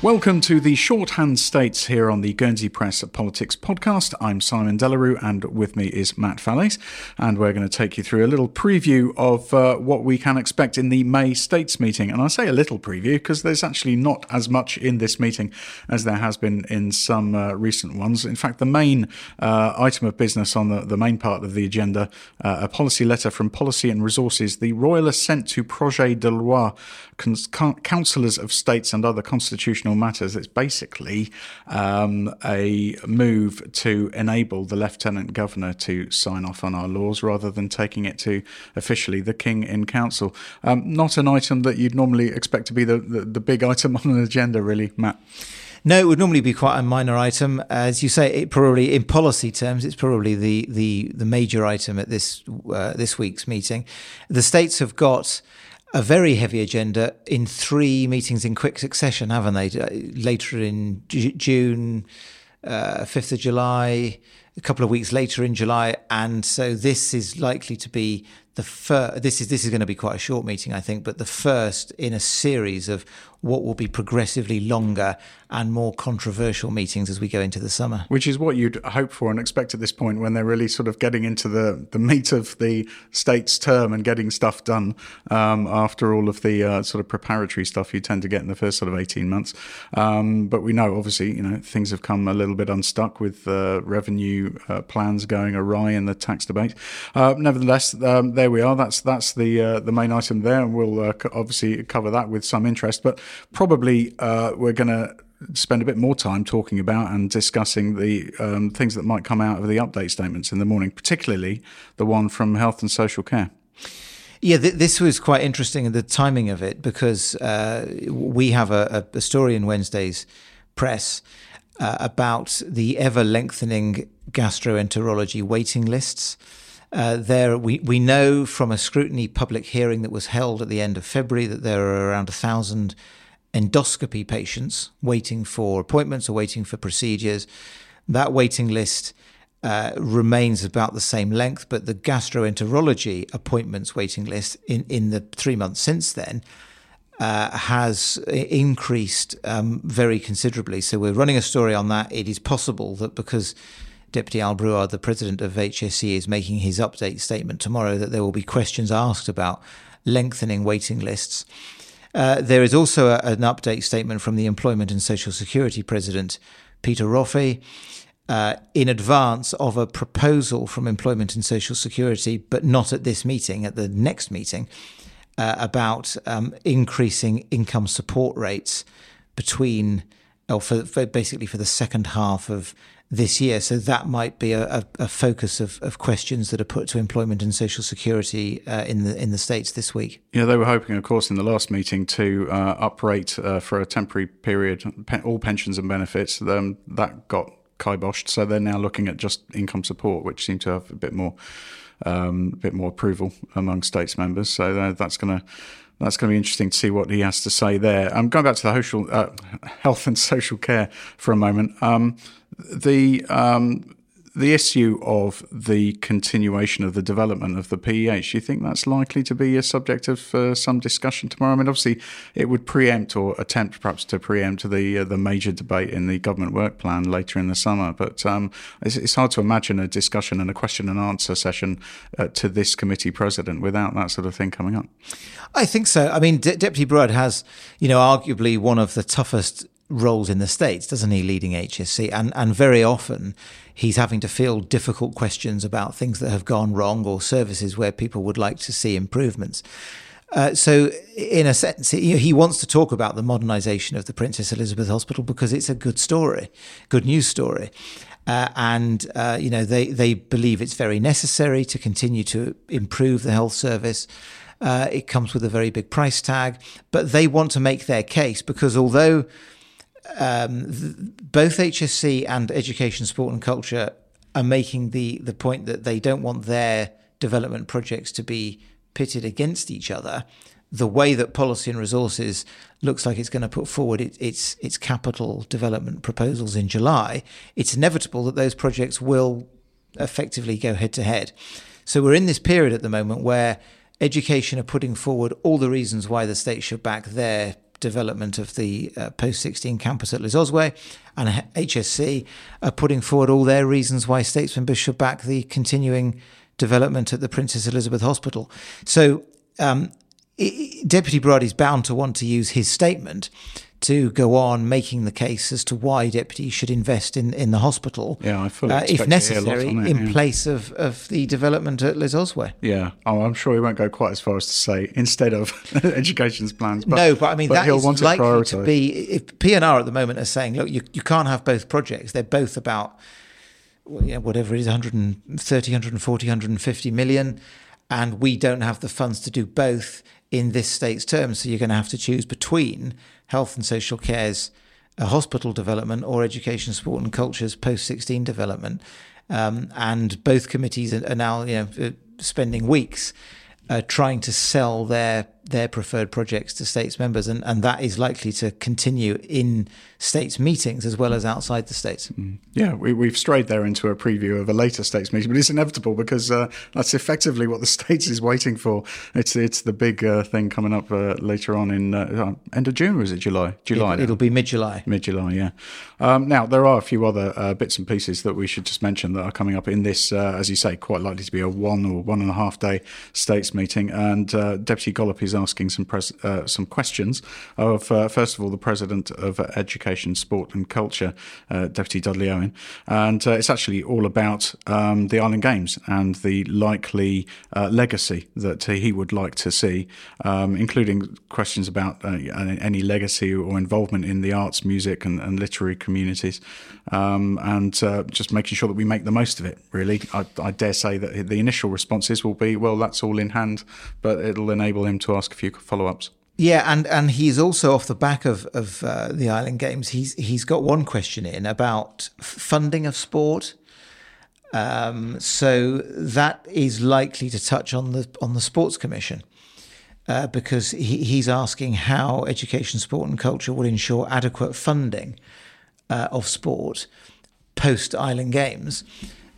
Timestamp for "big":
43.40-43.62, 265.70-265.88, 369.72-370.04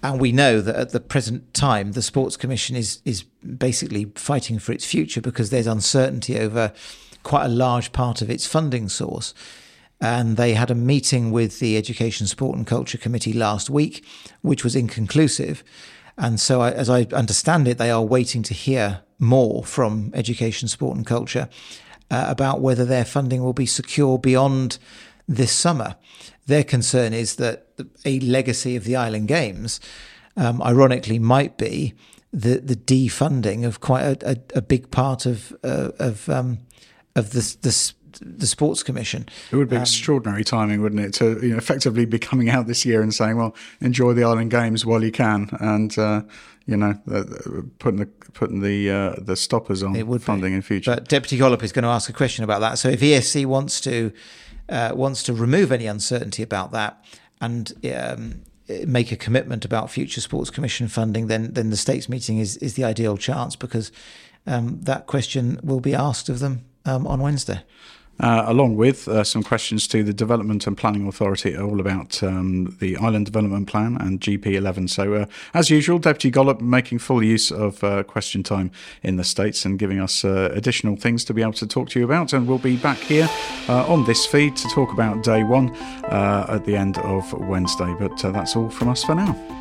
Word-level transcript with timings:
And 0.03 0.21
we 0.21 0.33
know 0.33 0.61
that 0.61 0.77
at 0.77 0.91
the 0.91 1.01
present 1.01 1.53
time, 1.53 1.93
the 1.93 2.03
Sports 2.03 2.37
Commission 2.37 2.77
is 2.77 3.01
is 3.05 3.23
basically 3.23 4.07
fighting 4.15 4.59
for 4.59 4.73
its 4.73 4.85
future 4.85 5.21
because 5.21 5.51
there's 5.51 5.67
uncertainty 5.67 6.39
over 6.39 6.73
quite 7.23 7.45
a 7.45 7.49
large 7.49 7.93
part 7.93 8.23
of 8.23 8.31
its 8.31 8.47
funding 8.47 8.89
source. 8.89 9.35
And 10.01 10.39
they 10.39 10.55
had 10.55 10.71
a 10.71 10.75
meeting 10.75 11.31
with 11.31 11.59
the 11.59 11.77
Education, 11.77 12.27
Sport 12.27 12.57
and 12.57 12.67
Culture 12.67 12.97
Committee 12.97 13.35
last 13.35 13.69
week, 13.69 14.03
which 14.41 14.65
was 14.65 14.75
inconclusive. 14.75 15.63
And 16.17 16.41
so, 16.41 16.63
I, 16.63 16.71
as 16.71 16.89
I 16.89 17.03
understand 17.13 17.69
it, 17.69 17.77
they 17.77 17.91
are 17.91 18.03
waiting 18.03 18.43
to 18.45 18.55
hear 18.55 19.03
more 19.19 19.63
from 19.65 20.11
Education, 20.15 20.69
Sport 20.69 20.97
and 20.97 21.07
Culture 21.07 21.51
uh, 22.11 22.25
about 22.29 22.61
whether 22.61 22.85
their 22.85 23.05
funding 23.05 23.43
will 23.43 23.53
be 23.53 23.67
secure 23.67 24.19
beyond 24.19 24.79
this 25.29 25.53
summer. 25.53 25.97
Their 26.51 26.65
concern 26.65 27.13
is 27.13 27.37
that 27.37 27.69
a 28.05 28.19
legacy 28.19 28.75
of 28.75 28.83
the 28.83 28.97
Island 28.97 29.29
Games, 29.29 29.81
um, 30.37 30.61
ironically, 30.61 31.21
might 31.21 31.57
be 31.57 31.95
the 32.33 32.59
the 32.59 32.75
defunding 32.75 33.65
of 33.65 33.79
quite 33.79 34.03
a, 34.03 34.33
a, 34.33 34.59
a 34.59 34.61
big 34.63 34.91
part 34.91 35.27
of 35.27 35.57
uh, 35.63 35.91
of 36.01 36.29
um, 36.29 36.59
of 37.15 37.31
the, 37.31 37.57
the 37.63 37.93
the 38.21 38.49
sports 38.49 38.83
commission. 38.83 39.29
It 39.53 39.57
would 39.57 39.69
be 39.69 39.77
um, 39.77 39.83
extraordinary 39.83 40.43
timing, 40.43 40.83
wouldn't 40.83 41.01
it, 41.01 41.15
to 41.15 41.39
you 41.41 41.53
know, 41.53 41.57
effectively 41.57 42.05
be 42.05 42.19
coming 42.19 42.51
out 42.51 42.67
this 42.67 42.85
year 42.85 43.01
and 43.01 43.15
saying, 43.15 43.37
"Well, 43.37 43.55
enjoy 43.81 44.15
the 44.15 44.25
Island 44.25 44.51
Games 44.51 44.85
while 44.85 45.05
you 45.05 45.13
can," 45.13 45.51
and 45.61 45.97
uh, 45.99 46.23
you 46.67 46.77
know, 46.77 46.95
putting 47.79 48.01
the 48.01 48.07
putting 48.33 48.61
the 48.61 48.91
uh, 48.91 49.15
the 49.19 49.37
stoppers 49.37 49.85
on 49.85 49.95
it 49.95 50.09
would 50.09 50.23
funding 50.23 50.51
be. 50.51 50.57
in 50.57 50.63
future. 50.63 50.97
But 50.97 51.09
Deputy 51.09 51.37
Gollop 51.37 51.63
is 51.63 51.71
going 51.71 51.85
to 51.85 51.91
ask 51.91 52.11
a 52.11 52.13
question 52.13 52.43
about 52.43 52.61
that. 52.61 52.79
So 52.79 52.89
if 52.89 53.01
ESC 53.01 53.47
wants 53.47 53.81
to 53.83 54.13
uh, 54.71 54.93
wants 54.95 55.23
to 55.25 55.35
remove 55.35 55.73
any 55.73 55.87
uncertainty 55.87 56.43
about 56.43 56.73
that 56.73 57.05
and 57.41 57.73
um, 57.95 58.43
make 58.87 59.11
a 59.13 59.17
commitment 59.17 59.65
about 59.65 59.91
future 59.91 60.21
sports 60.21 60.51
commission 60.51 60.89
funding, 60.89 61.27
then 61.27 61.53
then 61.53 61.71
the 61.71 61.77
states 61.77 62.09
meeting 62.09 62.39
is 62.39 62.57
is 62.59 62.75
the 62.75 62.85
ideal 62.85 63.17
chance 63.17 63.57
because 63.57 63.91
um, 64.47 64.81
that 64.83 65.07
question 65.07 65.59
will 65.63 65.81
be 65.81 65.95
asked 65.95 66.29
of 66.29 66.39
them 66.39 66.65
um, 66.85 67.07
on 67.07 67.21
Wednesday 67.21 67.63
uh, 68.21 68.45
along 68.47 68.77
with 68.77 69.09
uh, 69.09 69.25
some 69.25 69.43
questions 69.43 69.89
to 69.89 70.03
the 70.05 70.13
Development 70.13 70.67
and 70.67 70.77
Planning 70.77 71.09
Authority, 71.09 71.57
all 71.57 71.81
about 71.81 72.23
um, 72.23 72.77
the 72.81 72.97
Island 72.99 73.27
Development 73.27 73.67
Plan 73.67 73.97
and 73.99 74.21
GP11. 74.21 74.91
So, 74.91 75.15
uh, 75.15 75.27
as 75.55 75.71
usual, 75.71 75.99
Deputy 75.99 76.31
Gollop 76.31 76.61
making 76.61 76.99
full 76.99 77.23
use 77.23 77.51
of 77.51 77.83
uh, 77.83 78.03
question 78.03 78.43
time 78.43 78.71
in 79.03 79.17
the 79.17 79.25
States 79.25 79.65
and 79.65 79.79
giving 79.79 80.01
us 80.01 80.25
uh, 80.25 80.51
additional 80.53 80.97
things 80.97 81.25
to 81.25 81.35
be 81.35 81.43
able 81.43 81.53
to 81.55 81.67
talk 81.67 81.89
to 81.91 81.99
you 81.99 82.05
about. 82.05 82.33
And 82.33 82.47
we'll 82.47 82.59
be 82.59 82.77
back 82.77 82.99
here 82.99 83.29
uh, 83.69 83.87
on 83.87 84.05
this 84.05 84.27
feed 84.27 84.57
to 84.57 84.69
talk 84.69 84.93
about 84.93 85.23
day 85.23 85.43
one 85.43 85.75
at 86.11 86.65
the 86.65 86.77
end 86.77 86.99
of 86.99 87.33
Wednesday. 87.33 87.95
But 87.99 88.19
that's 88.19 88.57
all 88.57 88.71
from 88.71 88.89
us 88.89 89.03
for 89.03 89.15
now. 89.15 89.60